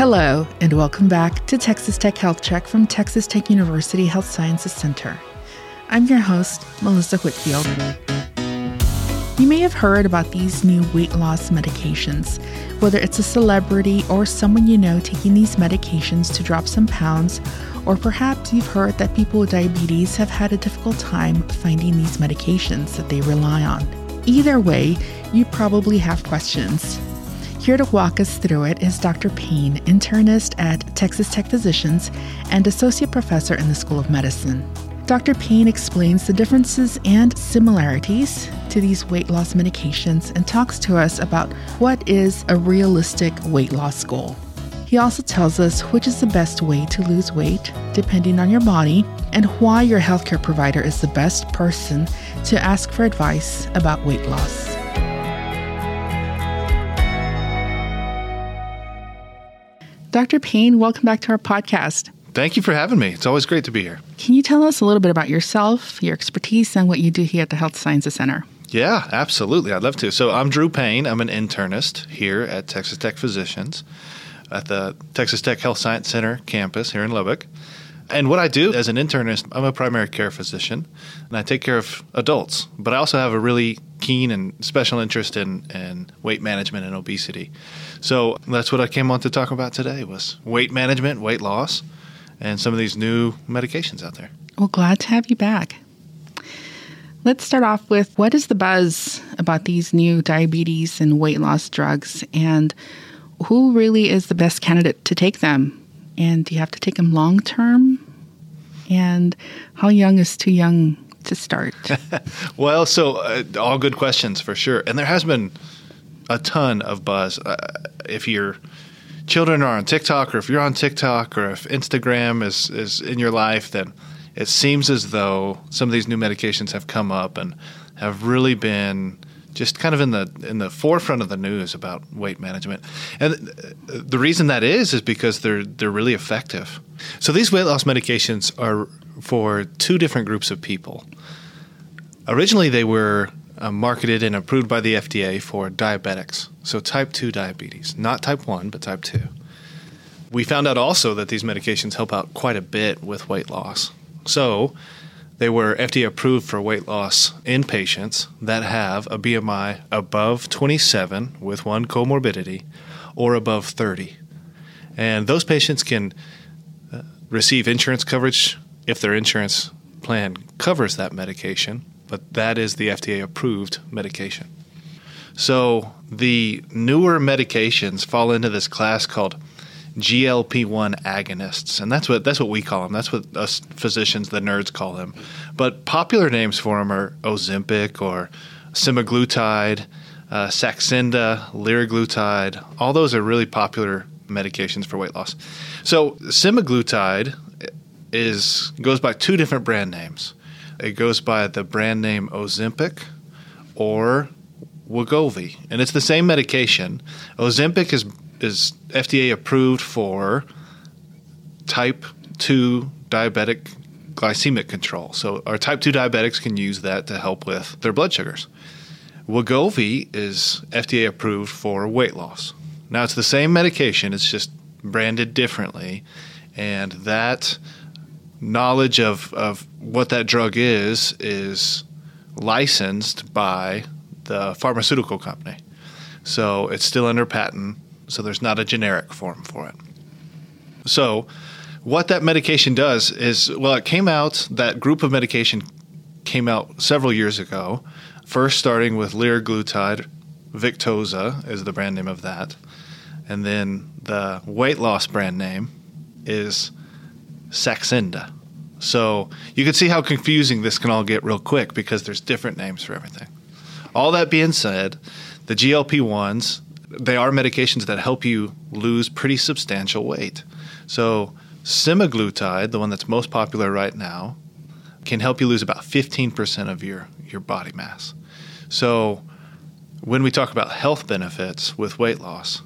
Hello, 0.00 0.46
and 0.62 0.72
welcome 0.72 1.08
back 1.08 1.44
to 1.44 1.58
Texas 1.58 1.98
Tech 1.98 2.16
Health 2.16 2.40
Check 2.40 2.66
from 2.66 2.86
Texas 2.86 3.26
Tech 3.26 3.50
University 3.50 4.06
Health 4.06 4.24
Sciences 4.24 4.72
Center. 4.72 5.20
I'm 5.90 6.06
your 6.06 6.20
host, 6.20 6.64
Melissa 6.80 7.18
Whitfield. 7.18 7.66
You 9.38 9.46
may 9.46 9.58
have 9.58 9.74
heard 9.74 10.06
about 10.06 10.30
these 10.30 10.64
new 10.64 10.82
weight 10.94 11.14
loss 11.16 11.50
medications, 11.50 12.42
whether 12.80 12.98
it's 12.98 13.18
a 13.18 13.22
celebrity 13.22 14.02
or 14.08 14.24
someone 14.24 14.66
you 14.66 14.78
know 14.78 15.00
taking 15.00 15.34
these 15.34 15.56
medications 15.56 16.34
to 16.34 16.42
drop 16.42 16.66
some 16.66 16.86
pounds, 16.86 17.38
or 17.84 17.94
perhaps 17.94 18.54
you've 18.54 18.66
heard 18.68 18.96
that 18.96 19.14
people 19.14 19.40
with 19.40 19.50
diabetes 19.50 20.16
have 20.16 20.30
had 20.30 20.54
a 20.54 20.56
difficult 20.56 20.98
time 20.98 21.42
finding 21.42 21.94
these 21.98 22.16
medications 22.16 22.96
that 22.96 23.10
they 23.10 23.20
rely 23.20 23.64
on. 23.64 23.86
Either 24.24 24.60
way, 24.60 24.96
you 25.34 25.44
probably 25.44 25.98
have 25.98 26.24
questions. 26.24 26.98
Here 27.60 27.76
to 27.76 27.84
walk 27.92 28.20
us 28.20 28.38
through 28.38 28.64
it 28.64 28.82
is 28.82 28.98
Dr. 28.98 29.28
Payne, 29.28 29.76
internist 29.84 30.58
at 30.58 30.80
Texas 30.96 31.30
Tech 31.30 31.46
Physicians 31.46 32.10
and 32.50 32.66
associate 32.66 33.10
professor 33.10 33.54
in 33.54 33.68
the 33.68 33.74
School 33.74 34.00
of 34.00 34.08
Medicine. 34.08 34.66
Dr. 35.04 35.34
Payne 35.34 35.68
explains 35.68 36.26
the 36.26 36.32
differences 36.32 36.98
and 37.04 37.36
similarities 37.36 38.48
to 38.70 38.80
these 38.80 39.04
weight 39.04 39.28
loss 39.28 39.52
medications 39.52 40.34
and 40.34 40.46
talks 40.46 40.78
to 40.78 40.96
us 40.96 41.18
about 41.18 41.52
what 41.78 42.08
is 42.08 42.46
a 42.48 42.56
realistic 42.56 43.34
weight 43.44 43.72
loss 43.72 44.04
goal. 44.04 44.36
He 44.86 44.96
also 44.96 45.22
tells 45.22 45.60
us 45.60 45.82
which 45.92 46.06
is 46.06 46.18
the 46.18 46.28
best 46.28 46.62
way 46.62 46.86
to 46.86 47.02
lose 47.02 47.30
weight, 47.30 47.72
depending 47.92 48.40
on 48.40 48.48
your 48.48 48.62
body, 48.62 49.04
and 49.34 49.44
why 49.60 49.82
your 49.82 50.00
healthcare 50.00 50.42
provider 50.42 50.80
is 50.80 51.02
the 51.02 51.08
best 51.08 51.46
person 51.52 52.08
to 52.44 52.58
ask 52.58 52.90
for 52.90 53.04
advice 53.04 53.66
about 53.74 54.02
weight 54.06 54.26
loss. 54.30 54.69
Dr. 60.10 60.40
Payne, 60.40 60.80
welcome 60.80 61.04
back 61.04 61.20
to 61.20 61.32
our 61.32 61.38
podcast. 61.38 62.10
Thank 62.34 62.56
you 62.56 62.62
for 62.62 62.74
having 62.74 62.98
me. 62.98 63.12
It's 63.12 63.26
always 63.26 63.46
great 63.46 63.64
to 63.64 63.70
be 63.70 63.82
here. 63.82 64.00
Can 64.18 64.34
you 64.34 64.42
tell 64.42 64.64
us 64.64 64.80
a 64.80 64.84
little 64.84 65.00
bit 65.00 65.10
about 65.10 65.28
yourself, 65.28 66.02
your 66.02 66.14
expertise, 66.14 66.76
and 66.76 66.88
what 66.88 66.98
you 66.98 67.12
do 67.12 67.22
here 67.22 67.42
at 67.42 67.50
the 67.50 67.56
Health 67.56 67.76
Sciences 67.76 68.14
Center? 68.14 68.44
Yeah, 68.68 69.08
absolutely. 69.12 69.72
I'd 69.72 69.82
love 69.84 69.96
to. 69.96 70.10
So, 70.10 70.30
I'm 70.30 70.50
Drew 70.50 70.68
Payne. 70.68 71.06
I'm 71.06 71.20
an 71.20 71.28
internist 71.28 72.08
here 72.08 72.42
at 72.42 72.66
Texas 72.66 72.98
Tech 72.98 73.18
Physicians 73.18 73.84
at 74.50 74.66
the 74.66 74.96
Texas 75.14 75.40
Tech 75.40 75.60
Health 75.60 75.78
Science 75.78 76.08
Center 76.08 76.40
campus 76.46 76.90
here 76.90 77.04
in 77.04 77.12
Lubbock. 77.12 77.46
And 78.10 78.28
what 78.28 78.38
I 78.38 78.48
do 78.48 78.72
as 78.74 78.88
an 78.88 78.96
internist, 78.96 79.46
I'm 79.52 79.64
a 79.64 79.72
primary 79.72 80.08
care 80.08 80.30
physician 80.30 80.86
and 81.28 81.36
I 81.36 81.42
take 81.42 81.62
care 81.62 81.78
of 81.78 82.02
adults, 82.14 82.66
but 82.78 82.92
I 82.92 82.96
also 82.96 83.18
have 83.18 83.32
a 83.32 83.38
really 83.38 83.78
keen 84.00 84.30
and 84.30 84.52
special 84.64 84.98
interest 84.98 85.36
in, 85.36 85.64
in 85.72 86.10
weight 86.22 86.42
management 86.42 86.86
and 86.86 86.94
obesity. 86.94 87.50
So 88.00 88.38
that's 88.48 88.72
what 88.72 88.80
I 88.80 88.88
came 88.88 89.10
on 89.10 89.20
to 89.20 89.30
talk 89.30 89.50
about 89.50 89.72
today 89.72 90.04
was 90.04 90.38
weight 90.44 90.72
management, 90.72 91.20
weight 91.20 91.40
loss, 91.40 91.82
and 92.40 92.58
some 92.58 92.72
of 92.72 92.78
these 92.78 92.96
new 92.96 93.32
medications 93.48 94.02
out 94.02 94.14
there. 94.14 94.30
Well, 94.58 94.68
glad 94.68 94.98
to 95.00 95.08
have 95.08 95.28
you 95.30 95.36
back. 95.36 95.76
Let's 97.22 97.44
start 97.44 97.64
off 97.64 97.88
with 97.90 98.16
what 98.18 98.34
is 98.34 98.46
the 98.46 98.54
buzz 98.54 99.20
about 99.38 99.66
these 99.66 99.92
new 99.92 100.22
diabetes 100.22 101.00
and 101.00 101.20
weight 101.20 101.38
loss 101.38 101.68
drugs 101.68 102.24
and 102.32 102.74
who 103.46 103.72
really 103.72 104.08
is 104.08 104.26
the 104.26 104.34
best 104.34 104.60
candidate 104.62 105.04
to 105.04 105.14
take 105.14 105.40
them? 105.40 105.79
And 106.20 106.44
do 106.44 106.54
you 106.54 106.60
have 106.60 106.70
to 106.72 106.78
take 106.78 106.96
them 106.96 107.14
long 107.14 107.40
term? 107.40 107.98
And 108.90 109.34
how 109.72 109.88
young 109.88 110.18
is 110.18 110.36
too 110.36 110.50
young 110.50 110.98
to 111.24 111.34
start? 111.34 111.74
well, 112.58 112.84
so 112.84 113.16
uh, 113.16 113.42
all 113.58 113.78
good 113.78 113.96
questions 113.96 114.38
for 114.38 114.54
sure. 114.54 114.82
And 114.86 114.98
there 114.98 115.06
has 115.06 115.24
been 115.24 115.50
a 116.28 116.38
ton 116.38 116.82
of 116.82 117.06
buzz. 117.06 117.38
Uh, 117.38 117.56
if 118.06 118.28
your 118.28 118.58
children 119.26 119.62
are 119.62 119.78
on 119.78 119.86
TikTok, 119.86 120.34
or 120.34 120.38
if 120.38 120.50
you're 120.50 120.60
on 120.60 120.74
TikTok, 120.74 121.38
or 121.38 121.50
if 121.50 121.64
Instagram 121.64 122.44
is, 122.44 122.68
is 122.68 123.00
in 123.00 123.18
your 123.18 123.30
life, 123.30 123.70
then 123.70 123.94
it 124.36 124.48
seems 124.48 124.90
as 124.90 125.12
though 125.12 125.58
some 125.70 125.88
of 125.88 125.92
these 125.94 126.06
new 126.06 126.18
medications 126.18 126.72
have 126.72 126.86
come 126.86 127.10
up 127.10 127.38
and 127.38 127.54
have 127.94 128.24
really 128.24 128.54
been 128.54 129.18
just 129.52 129.78
kind 129.78 129.94
of 129.94 130.00
in 130.00 130.10
the 130.10 130.30
in 130.48 130.58
the 130.58 130.70
forefront 130.70 131.22
of 131.22 131.28
the 131.28 131.36
news 131.36 131.74
about 131.74 132.12
weight 132.12 132.40
management. 132.40 132.82
And 133.18 133.32
the 133.86 134.18
reason 134.18 134.46
that 134.48 134.62
is 134.62 134.94
is 134.94 135.00
because 135.00 135.40
they're 135.40 135.64
they're 135.64 135.90
really 135.90 136.14
effective. 136.14 136.80
So 137.18 137.32
these 137.32 137.50
weight 137.50 137.64
loss 137.64 137.84
medications 137.84 138.52
are 138.58 138.88
for 139.20 139.64
two 139.64 139.98
different 139.98 140.26
groups 140.26 140.50
of 140.50 140.60
people. 140.60 141.04
Originally, 142.28 142.68
they 142.68 142.84
were 142.84 143.30
uh, 143.58 143.70
marketed 143.70 144.22
and 144.22 144.34
approved 144.34 144.68
by 144.68 144.80
the 144.80 144.94
FDA 144.94 145.40
for 145.40 145.68
diabetics, 145.68 146.48
so 146.62 146.80
type 146.80 147.12
2 147.12 147.32
diabetes, 147.32 147.96
not 147.96 148.22
type 148.22 148.46
1, 148.46 148.70
but 148.70 148.80
type 148.80 149.02
2. 149.02 149.20
We 150.30 150.44
found 150.44 150.68
out 150.68 150.78
also 150.78 151.14
that 151.14 151.28
these 151.28 151.42
medications 151.42 151.94
help 151.94 152.12
out 152.12 152.32
quite 152.34 152.56
a 152.56 152.62
bit 152.62 153.02
with 153.02 153.28
weight 153.28 153.50
loss. 153.50 153.90
So, 154.26 154.74
they 155.40 155.48
were 155.48 155.74
FDA 155.76 156.06
approved 156.06 156.46
for 156.46 156.60
weight 156.60 156.86
loss 156.86 157.32
in 157.46 157.64
patients 157.64 158.28
that 158.42 158.62
have 158.62 159.06
a 159.06 159.18
BMI 159.18 159.80
above 159.90 160.50
27 160.50 161.38
with 161.40 161.64
one 161.64 161.86
comorbidity 161.86 162.64
or 163.16 163.32
above 163.32 163.64
30. 163.64 164.18
And 164.98 165.26
those 165.26 165.42
patients 165.42 165.82
can 165.82 166.12
uh, 166.92 167.02
receive 167.30 167.66
insurance 167.66 168.04
coverage 168.04 168.58
if 168.86 169.00
their 169.00 169.14
insurance 169.14 169.70
plan 170.02 170.36
covers 170.58 170.96
that 170.96 171.14
medication, 171.14 171.86
but 172.06 172.34
that 172.34 172.58
is 172.58 172.74
the 172.74 172.88
FDA 172.88 173.22
approved 173.22 173.78
medication. 173.90 174.46
So 175.32 175.94
the 176.12 176.62
newer 176.70 177.18
medications 177.18 178.04
fall 178.04 178.30
into 178.30 178.50
this 178.50 178.68
class 178.68 179.06
called 179.06 179.36
GLP-1 179.96 181.02
agonists, 181.02 181.80
and 181.80 181.90
that's 181.90 182.08
what 182.08 182.24
that's 182.24 182.40
what 182.40 182.48
we 182.48 182.62
call 182.62 182.84
them. 182.84 182.92
That's 182.92 183.12
what 183.12 183.36
us 183.36 183.60
physicians, 183.76 184.28
the 184.28 184.40
nerds, 184.40 184.72
call 184.72 184.92
them. 184.92 185.14
But 185.56 185.84
popular 185.84 186.30
names 186.30 186.58
for 186.58 186.78
them 186.78 186.92
are 186.92 187.10
Ozempic 187.22 188.00
or 188.00 188.30
semaglutide, 188.72 189.86
uh, 190.30 190.48
Saxenda, 190.48 191.50
liraglutide. 191.50 192.64
All 192.78 192.92
those 192.92 193.14
are 193.14 193.22
really 193.22 193.46
popular 193.46 194.06
medications 194.28 194.86
for 194.86 194.96
weight 194.96 195.14
loss. 195.14 195.34
So 195.82 196.12
semaglutide 196.22 197.36
is 198.12 198.72
goes 198.80 199.00
by 199.00 199.12
two 199.12 199.36
different 199.36 199.64
brand 199.64 199.90
names. 199.90 200.34
It 200.78 200.92
goes 200.92 201.20
by 201.20 201.46
the 201.46 201.64
brand 201.64 202.00
name 202.00 202.28
Ozempic 202.28 203.02
or 203.74 204.28
Wegovy, 204.88 205.56
and 205.70 205.80
it's 205.80 205.92
the 205.92 206.00
same 206.00 206.26
medication. 206.26 207.02
Ozempic 207.38 207.92
is 207.92 208.04
is 208.42 208.72
FDA 208.88 209.32
approved 209.32 209.80
for 209.80 210.44
type 211.66 212.04
2 212.38 212.90
diabetic 213.08 213.74
glycemic 214.14 214.68
control. 214.68 215.12
So 215.12 215.42
our 215.46 215.58
type 215.58 215.80
2 215.80 215.92
diabetics 215.92 216.40
can 216.40 216.56
use 216.56 216.82
that 216.82 217.06
to 217.06 217.18
help 217.18 217.46
with 217.46 217.80
their 217.80 217.92
blood 217.92 218.12
sugars. 218.12 218.48
Wegovy 219.28 220.14
is 220.14 220.62
FDA 220.70 221.06
approved 221.06 221.50
for 221.50 221.86
weight 221.86 222.16
loss. 222.16 222.52
Now 222.90 223.04
it's 223.04 223.14
the 223.14 223.22
same 223.22 223.52
medication, 223.52 224.12
it's 224.12 224.28
just 224.28 224.50
branded 224.82 225.34
differently, 225.34 226.02
and 226.56 226.92
that 226.92 227.58
knowledge 228.40 228.98
of, 228.98 229.32
of 229.34 229.66
what 229.78 230.08
that 230.08 230.26
drug 230.26 230.56
is 230.56 231.14
is 231.20 231.84
licensed 232.34 233.32
by 233.32 233.84
the 234.24 234.54
pharmaceutical 234.54 235.18
company. 235.18 235.58
So 236.24 236.68
it's 236.68 236.84
still 236.84 237.06
under 237.06 237.26
patent 237.26 237.78
so 238.10 238.22
there's 238.22 238.42
not 238.42 238.58
a 238.58 238.64
generic 238.64 239.12
form 239.12 239.42
for 239.44 239.68
it. 239.68 239.74
So, 240.86 241.26
what 241.82 242.08
that 242.08 242.22
medication 242.22 242.74
does 242.74 243.10
is, 243.10 243.50
well, 243.56 243.74
it 243.74 243.84
came 243.84 244.06
out, 244.06 244.46
that 244.50 244.80
group 244.80 245.02
of 245.02 245.10
medication 245.10 245.62
came 246.24 246.46
out 246.46 246.82
several 246.82 247.12
years 247.12 247.38
ago, 247.38 247.82
first 248.26 248.58
starting 248.58 248.96
with 248.96 249.12
liraglutide, 249.12 250.06
Victoza 250.52 251.46
is 251.48 251.64
the 251.64 251.72
brand 251.72 251.94
name 251.94 252.08
of 252.08 252.22
that. 252.22 252.56
And 253.28 253.44
then 253.44 253.92
the 254.02 254.42
weight 254.44 254.78
loss 254.78 255.06
brand 255.06 255.38
name 255.38 255.70
is 256.26 256.70
Saxenda. 257.50 258.32
So 258.80 259.30
you 259.54 259.64
can 259.64 259.74
see 259.74 259.88
how 259.88 260.02
confusing 260.02 260.62
this 260.62 260.78
can 260.78 260.90
all 260.90 261.04
get 261.04 261.22
real 261.22 261.38
quick 261.38 261.74
because 261.74 262.02
there's 262.02 262.20
different 262.20 262.56
names 262.56 262.82
for 262.82 262.94
everything. 262.94 263.28
All 263.94 264.10
that 264.12 264.30
being 264.30 264.52
said, 264.52 264.98
the 265.46 265.54
GLP 265.54 266.00
1s 266.00 266.60
they 266.90 267.16
are 267.16 267.30
medications 267.30 267.86
that 267.86 267.98
help 267.98 268.24
you 268.24 268.54
lose 268.72 269.08
pretty 269.08 269.36
substantial 269.36 270.04
weight. 270.04 270.44
So, 270.86 271.34
semaglutide, 271.62 272.72
the 272.72 272.80
one 272.80 272.90
that's 272.90 273.08
most 273.08 273.30
popular 273.30 273.70
right 273.70 273.94
now, 273.94 274.36
can 275.04 275.20
help 275.20 275.40
you 275.40 275.46
lose 275.46 275.62
about 275.62 275.78
15% 275.78 276.68
of 276.68 276.82
your, 276.82 277.08
your 277.26 277.40
body 277.40 277.72
mass. 277.72 278.14
So, 278.68 279.22
when 280.02 280.22
we 280.22 280.30
talk 280.30 280.50
about 280.50 280.72
health 280.72 281.06
benefits 281.06 281.78
with 281.78 281.98
weight 281.98 282.20
loss, 282.20 282.62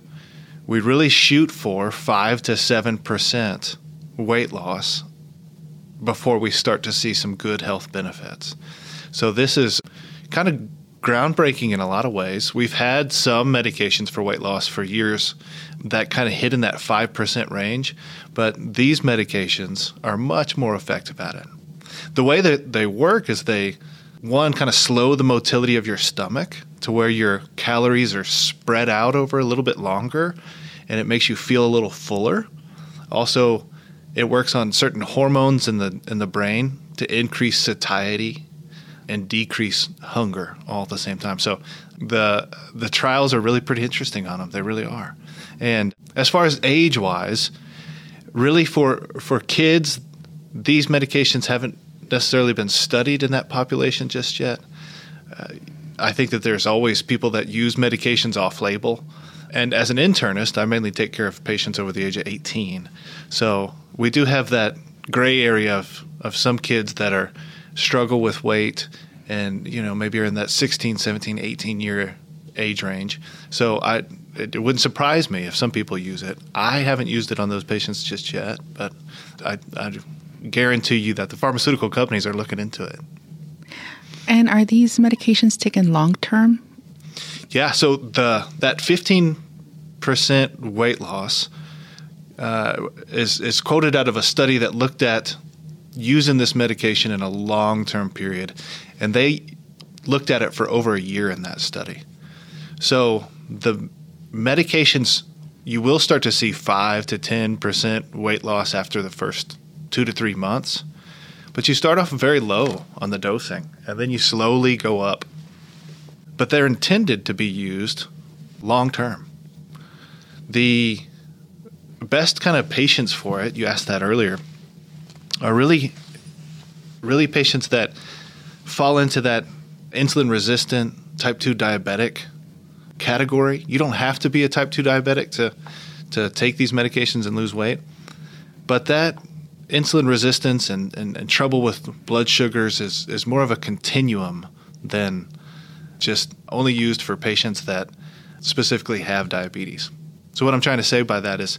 we 0.66 0.80
really 0.80 1.08
shoot 1.08 1.50
for 1.50 1.90
5 1.90 2.42
to 2.42 2.52
7% 2.52 3.76
weight 4.16 4.52
loss 4.52 5.04
before 6.02 6.38
we 6.38 6.50
start 6.50 6.82
to 6.84 6.92
see 6.92 7.12
some 7.12 7.34
good 7.34 7.60
health 7.60 7.92
benefits. 7.92 8.56
So, 9.10 9.32
this 9.32 9.58
is 9.58 9.80
kind 10.30 10.48
of 10.48 10.83
groundbreaking 11.04 11.72
in 11.72 11.80
a 11.80 11.86
lot 11.86 12.06
of 12.06 12.12
ways. 12.12 12.54
We've 12.54 12.72
had 12.72 13.12
some 13.12 13.52
medications 13.52 14.10
for 14.10 14.22
weight 14.22 14.40
loss 14.40 14.66
for 14.66 14.82
years 14.82 15.34
that 15.84 16.10
kind 16.10 16.26
of 16.26 16.34
hit 16.34 16.54
in 16.54 16.62
that 16.62 16.76
5% 16.76 17.50
range, 17.50 17.94
but 18.32 18.74
these 18.74 19.00
medications 19.00 19.92
are 20.02 20.16
much 20.16 20.56
more 20.56 20.74
effective 20.74 21.20
at 21.20 21.34
it. 21.34 21.46
The 22.14 22.24
way 22.24 22.40
that 22.40 22.72
they 22.72 22.86
work 22.86 23.28
is 23.28 23.44
they, 23.44 23.76
one, 24.22 24.54
kind 24.54 24.68
of 24.68 24.74
slow 24.74 25.14
the 25.14 25.22
motility 25.22 25.76
of 25.76 25.86
your 25.86 25.98
stomach 25.98 26.56
to 26.80 26.90
where 26.90 27.10
your 27.10 27.42
calories 27.56 28.14
are 28.14 28.24
spread 28.24 28.88
out 28.88 29.14
over 29.14 29.38
a 29.38 29.44
little 29.44 29.64
bit 29.64 29.78
longer 29.78 30.34
and 30.88 30.98
it 30.98 31.04
makes 31.04 31.28
you 31.28 31.36
feel 31.36 31.66
a 31.66 31.68
little 31.68 31.90
fuller. 31.90 32.46
Also, 33.12 33.66
it 34.14 34.24
works 34.24 34.54
on 34.54 34.72
certain 34.72 35.00
hormones 35.02 35.68
in 35.68 35.78
the 35.78 36.00
in 36.08 36.18
the 36.18 36.26
brain 36.26 36.78
to 36.96 37.18
increase 37.18 37.58
satiety 37.58 38.46
and 39.08 39.28
decrease 39.28 39.88
hunger 40.00 40.56
all 40.68 40.82
at 40.82 40.88
the 40.88 40.98
same 40.98 41.18
time. 41.18 41.38
So 41.38 41.60
the 41.98 42.48
the 42.74 42.88
trials 42.88 43.34
are 43.34 43.40
really 43.40 43.60
pretty 43.60 43.82
interesting 43.82 44.26
on 44.26 44.38
them. 44.38 44.50
They 44.50 44.62
really 44.62 44.84
are. 44.84 45.16
And 45.60 45.94
as 46.16 46.28
far 46.28 46.44
as 46.44 46.60
age 46.62 46.98
wise, 46.98 47.50
really 48.32 48.64
for 48.64 49.06
for 49.20 49.40
kids, 49.40 50.00
these 50.52 50.86
medications 50.86 51.46
haven't 51.46 51.78
necessarily 52.10 52.52
been 52.52 52.68
studied 52.68 53.22
in 53.22 53.30
that 53.32 53.48
population 53.48 54.08
just 54.08 54.38
yet. 54.38 54.60
Uh, 55.36 55.54
I 55.98 56.12
think 56.12 56.30
that 56.30 56.42
there's 56.42 56.66
always 56.66 57.02
people 57.02 57.30
that 57.30 57.48
use 57.48 57.76
medications 57.76 58.36
off 58.36 58.60
label. 58.60 59.04
And 59.52 59.72
as 59.72 59.90
an 59.90 59.98
internist, 59.98 60.58
I 60.58 60.64
mainly 60.64 60.90
take 60.90 61.12
care 61.12 61.28
of 61.28 61.44
patients 61.44 61.78
over 61.78 61.92
the 61.92 62.04
age 62.04 62.16
of 62.16 62.26
18. 62.26 62.88
So 63.30 63.74
we 63.96 64.10
do 64.10 64.24
have 64.24 64.50
that 64.50 64.76
gray 65.10 65.42
area 65.42 65.76
of, 65.76 66.04
of 66.20 66.36
some 66.36 66.58
kids 66.58 66.94
that 66.94 67.12
are 67.12 67.32
struggle 67.74 68.20
with 68.20 68.44
weight 68.44 68.88
and 69.28 69.66
you 69.66 69.82
know 69.82 69.94
maybe 69.94 70.18
you're 70.18 70.26
in 70.26 70.34
that 70.34 70.50
16 70.50 70.98
17 70.98 71.38
18 71.38 71.80
year 71.80 72.16
age 72.56 72.82
range. 72.82 73.20
So 73.50 73.80
i 73.80 74.02
it, 74.36 74.60
wouldn't 74.60 74.80
surprise 74.80 75.30
me 75.30 75.44
if 75.44 75.54
some 75.54 75.70
people 75.70 75.96
use 75.96 76.22
it. 76.22 76.38
I 76.54 76.80
haven't 76.80 77.06
used 77.06 77.30
it 77.30 77.38
on 77.38 77.48
those 77.50 77.64
patients 77.64 78.02
just 78.02 78.32
yet 78.32 78.58
but 78.74 78.92
i, 79.44 79.58
I 79.76 79.92
guarantee 80.50 80.96
you 80.96 81.14
that 81.14 81.30
the 81.30 81.36
pharmaceutical 81.36 81.88
companies 81.88 82.26
are 82.26 82.34
looking 82.34 82.58
into 82.58 82.84
it. 82.84 83.00
And 84.26 84.48
are 84.48 84.64
these 84.64 84.98
medications 84.98 85.56
taken 85.58 85.92
long 85.92 86.14
term 86.16 86.60
yeah 87.50 87.70
so 87.70 87.96
the 87.96 88.46
that 88.58 88.78
15% 88.78 90.60
weight 90.60 91.00
loss 91.00 91.48
uh, 92.38 92.88
is, 93.08 93.40
is 93.40 93.60
quoted 93.60 93.94
out 93.94 94.08
of 94.08 94.16
a 94.16 94.22
study 94.22 94.58
that 94.58 94.74
looked 94.74 95.02
at 95.02 95.36
using 95.94 96.36
this 96.38 96.54
medication 96.54 97.10
in 97.10 97.22
a 97.22 97.28
long 97.28 97.84
term 97.84 98.10
period. 98.10 98.52
And 99.00 99.14
they 99.14 99.44
looked 100.06 100.30
at 100.30 100.42
it 100.42 100.52
for 100.52 100.68
over 100.68 100.94
a 100.94 101.00
year 101.00 101.30
in 101.30 101.42
that 101.42 101.60
study. 101.60 102.02
So 102.80 103.28
the 103.48 103.88
medications, 104.32 105.22
you 105.64 105.80
will 105.80 105.98
start 105.98 106.22
to 106.24 106.32
see 106.32 106.52
5 106.52 107.06
to 107.06 107.18
10% 107.18 108.14
weight 108.14 108.44
loss 108.44 108.74
after 108.74 109.00
the 109.00 109.10
first 109.10 109.58
two 109.90 110.04
to 110.04 110.12
three 110.12 110.34
months. 110.34 110.84
But 111.52 111.68
you 111.68 111.74
start 111.74 111.98
off 111.98 112.10
very 112.10 112.40
low 112.40 112.84
on 112.98 113.10
the 113.10 113.18
dosing 113.18 113.70
and 113.86 113.98
then 113.98 114.10
you 114.10 114.18
slowly 114.18 114.76
go 114.76 115.00
up. 115.00 115.24
But 116.36 116.50
they're 116.50 116.66
intended 116.66 117.24
to 117.26 117.34
be 117.34 117.46
used 117.46 118.06
long 118.60 118.90
term. 118.90 119.30
The 120.48 121.00
best 122.00 122.40
kind 122.40 122.56
of 122.56 122.68
patients 122.68 123.12
for 123.12 123.40
it, 123.40 123.56
you 123.56 123.66
asked 123.66 123.86
that 123.86 124.02
earlier, 124.02 124.38
are 125.44 125.54
really, 125.54 125.92
really 127.02 127.26
patients 127.26 127.68
that 127.68 127.94
fall 128.64 128.98
into 128.98 129.20
that 129.20 129.44
insulin 129.90 130.30
resistant 130.30 130.94
type 131.18 131.38
2 131.38 131.54
diabetic 131.54 132.22
category. 132.98 133.64
You 133.68 133.78
don't 133.78 133.92
have 133.92 134.18
to 134.20 134.30
be 134.30 134.42
a 134.42 134.48
type 134.48 134.70
2 134.70 134.82
diabetic 134.82 135.30
to, 135.32 135.54
to 136.12 136.30
take 136.30 136.56
these 136.56 136.72
medications 136.72 137.26
and 137.26 137.36
lose 137.36 137.54
weight. 137.54 137.80
But 138.66 138.86
that 138.86 139.18
insulin 139.68 140.08
resistance 140.08 140.70
and, 140.70 140.96
and, 140.96 141.14
and 141.16 141.28
trouble 141.28 141.60
with 141.60 142.06
blood 142.06 142.28
sugars 142.28 142.80
is, 142.80 143.06
is 143.08 143.26
more 143.26 143.42
of 143.42 143.50
a 143.50 143.56
continuum 143.56 144.46
than 144.82 145.28
just 145.98 146.32
only 146.48 146.72
used 146.72 147.02
for 147.02 147.16
patients 147.16 147.66
that 147.66 147.90
specifically 148.40 149.00
have 149.00 149.28
diabetes. 149.28 149.90
So, 150.32 150.44
what 150.44 150.54
I'm 150.54 150.60
trying 150.60 150.78
to 150.78 150.82
say 150.82 151.02
by 151.02 151.20
that 151.20 151.40
is 151.40 151.58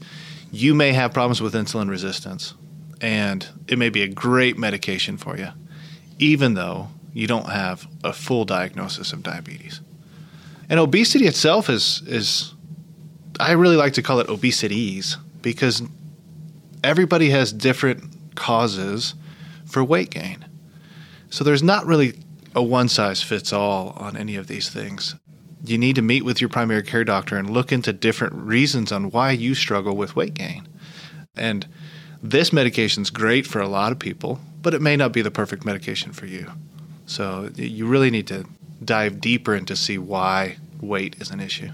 you 0.51 0.73
may 0.73 0.91
have 0.93 1.13
problems 1.13 1.41
with 1.41 1.53
insulin 1.53 1.89
resistance, 1.89 2.53
and 3.01 3.47
it 3.67 3.77
may 3.77 3.89
be 3.89 4.01
a 4.01 4.07
great 4.07 4.57
medication 4.57 5.17
for 5.17 5.37
you, 5.37 5.49
even 6.19 6.53
though 6.53 6.89
you 7.13 7.27
don't 7.27 7.49
have 7.49 7.87
a 8.03 8.13
full 8.13 8.45
diagnosis 8.45 9.13
of 9.13 9.23
diabetes. 9.23 9.81
And 10.69 10.79
obesity 10.79 11.27
itself 11.27 11.69
is 11.69 12.01
is 12.07 12.53
I 13.39 13.51
really 13.53 13.75
like 13.75 13.93
to 13.93 14.01
call 14.01 14.19
it 14.19 14.27
obesities 14.27 15.17
because 15.41 15.81
everybody 16.83 17.29
has 17.29 17.51
different 17.51 18.35
causes 18.35 19.15
for 19.65 19.83
weight 19.83 20.09
gain. 20.09 20.45
So 21.29 21.43
there's 21.43 21.63
not 21.63 21.85
really 21.85 22.19
a 22.55 22.63
one 22.63 22.87
size 22.87 23.21
fits 23.21 23.51
all 23.51 23.89
on 23.97 24.15
any 24.15 24.35
of 24.35 24.47
these 24.47 24.69
things 24.69 25.15
you 25.69 25.77
need 25.77 25.95
to 25.95 26.01
meet 26.01 26.23
with 26.23 26.41
your 26.41 26.49
primary 26.49 26.83
care 26.83 27.03
doctor 27.03 27.37
and 27.37 27.49
look 27.49 27.71
into 27.71 27.93
different 27.93 28.33
reasons 28.33 28.91
on 28.91 29.11
why 29.11 29.31
you 29.31 29.55
struggle 29.55 29.95
with 29.95 30.15
weight 30.15 30.33
gain. 30.33 30.67
And 31.35 31.67
this 32.31 32.51
medication 32.51 33.03
is 33.03 33.09
great 33.09 33.45
for 33.45 33.61
a 33.61 33.67
lot 33.67 33.91
of 33.91 33.99
people, 33.99 34.39
but 34.61 34.73
it 34.73 34.81
may 34.81 34.95
not 34.95 35.13
be 35.13 35.21
the 35.21 35.31
perfect 35.31 35.65
medication 35.65 36.11
for 36.11 36.25
you. 36.25 36.51
So 37.05 37.49
you 37.55 37.87
really 37.87 38.09
need 38.09 38.27
to 38.27 38.45
dive 38.83 39.21
deeper 39.21 39.55
into 39.55 39.75
see 39.75 39.97
why 39.97 40.57
weight 40.81 41.15
is 41.19 41.31
an 41.31 41.39
issue. 41.39 41.69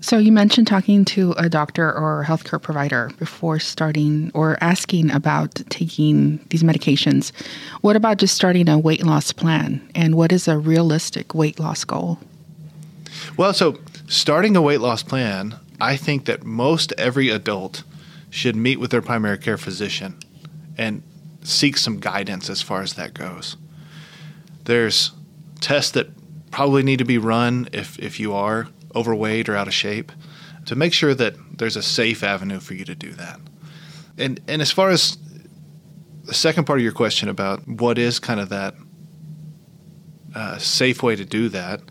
So 0.00 0.18
you 0.18 0.32
mentioned 0.32 0.66
talking 0.66 1.04
to 1.06 1.32
a 1.38 1.48
doctor 1.48 1.90
or 1.90 2.20
a 2.20 2.26
healthcare 2.26 2.60
provider 2.60 3.10
before 3.18 3.58
starting 3.58 4.30
or 4.34 4.58
asking 4.60 5.10
about 5.10 5.54
taking 5.70 6.44
these 6.50 6.62
medications. 6.62 7.32
What 7.80 7.96
about 7.96 8.18
just 8.18 8.34
starting 8.34 8.68
a 8.68 8.78
weight 8.78 9.02
loss 9.02 9.32
plan? 9.32 9.80
And 9.94 10.14
what 10.14 10.30
is 10.30 10.46
a 10.46 10.58
realistic 10.58 11.34
weight 11.34 11.58
loss 11.58 11.84
goal? 11.84 12.18
Well, 13.38 13.54
so 13.54 13.78
starting 14.06 14.56
a 14.56 14.62
weight 14.62 14.80
loss 14.80 15.02
plan, 15.02 15.56
I 15.80 15.96
think 15.96 16.26
that 16.26 16.44
most 16.44 16.92
every 16.98 17.30
adult 17.30 17.82
should 18.34 18.56
meet 18.56 18.80
with 18.80 18.90
their 18.90 19.00
primary 19.00 19.38
care 19.38 19.56
physician 19.56 20.18
and 20.76 21.02
seek 21.44 21.76
some 21.76 22.00
guidance 22.00 22.50
as 22.50 22.60
far 22.60 22.82
as 22.82 22.94
that 22.94 23.14
goes. 23.14 23.56
There's 24.64 25.12
tests 25.60 25.92
that 25.92 26.08
probably 26.50 26.82
need 26.82 26.98
to 26.98 27.04
be 27.04 27.16
run 27.16 27.68
if, 27.72 27.96
if 28.00 28.18
you 28.18 28.32
are 28.34 28.66
overweight 28.94 29.48
or 29.48 29.54
out 29.54 29.68
of 29.68 29.74
shape 29.74 30.10
to 30.66 30.74
make 30.74 30.92
sure 30.92 31.14
that 31.14 31.34
there's 31.58 31.76
a 31.76 31.82
safe 31.82 32.24
avenue 32.24 32.58
for 32.58 32.74
you 32.74 32.84
to 32.84 32.94
do 32.96 33.12
that. 33.12 33.38
And 34.18 34.40
and 34.48 34.60
as 34.60 34.70
far 34.70 34.90
as 34.90 35.16
the 36.24 36.34
second 36.34 36.64
part 36.64 36.80
of 36.80 36.82
your 36.82 36.92
question 36.92 37.28
about 37.28 37.66
what 37.68 37.98
is 37.98 38.18
kind 38.18 38.40
of 38.40 38.48
that 38.48 38.74
uh, 40.34 40.58
safe 40.58 41.02
way 41.02 41.14
to 41.14 41.24
do 41.24 41.48
that, 41.50 41.82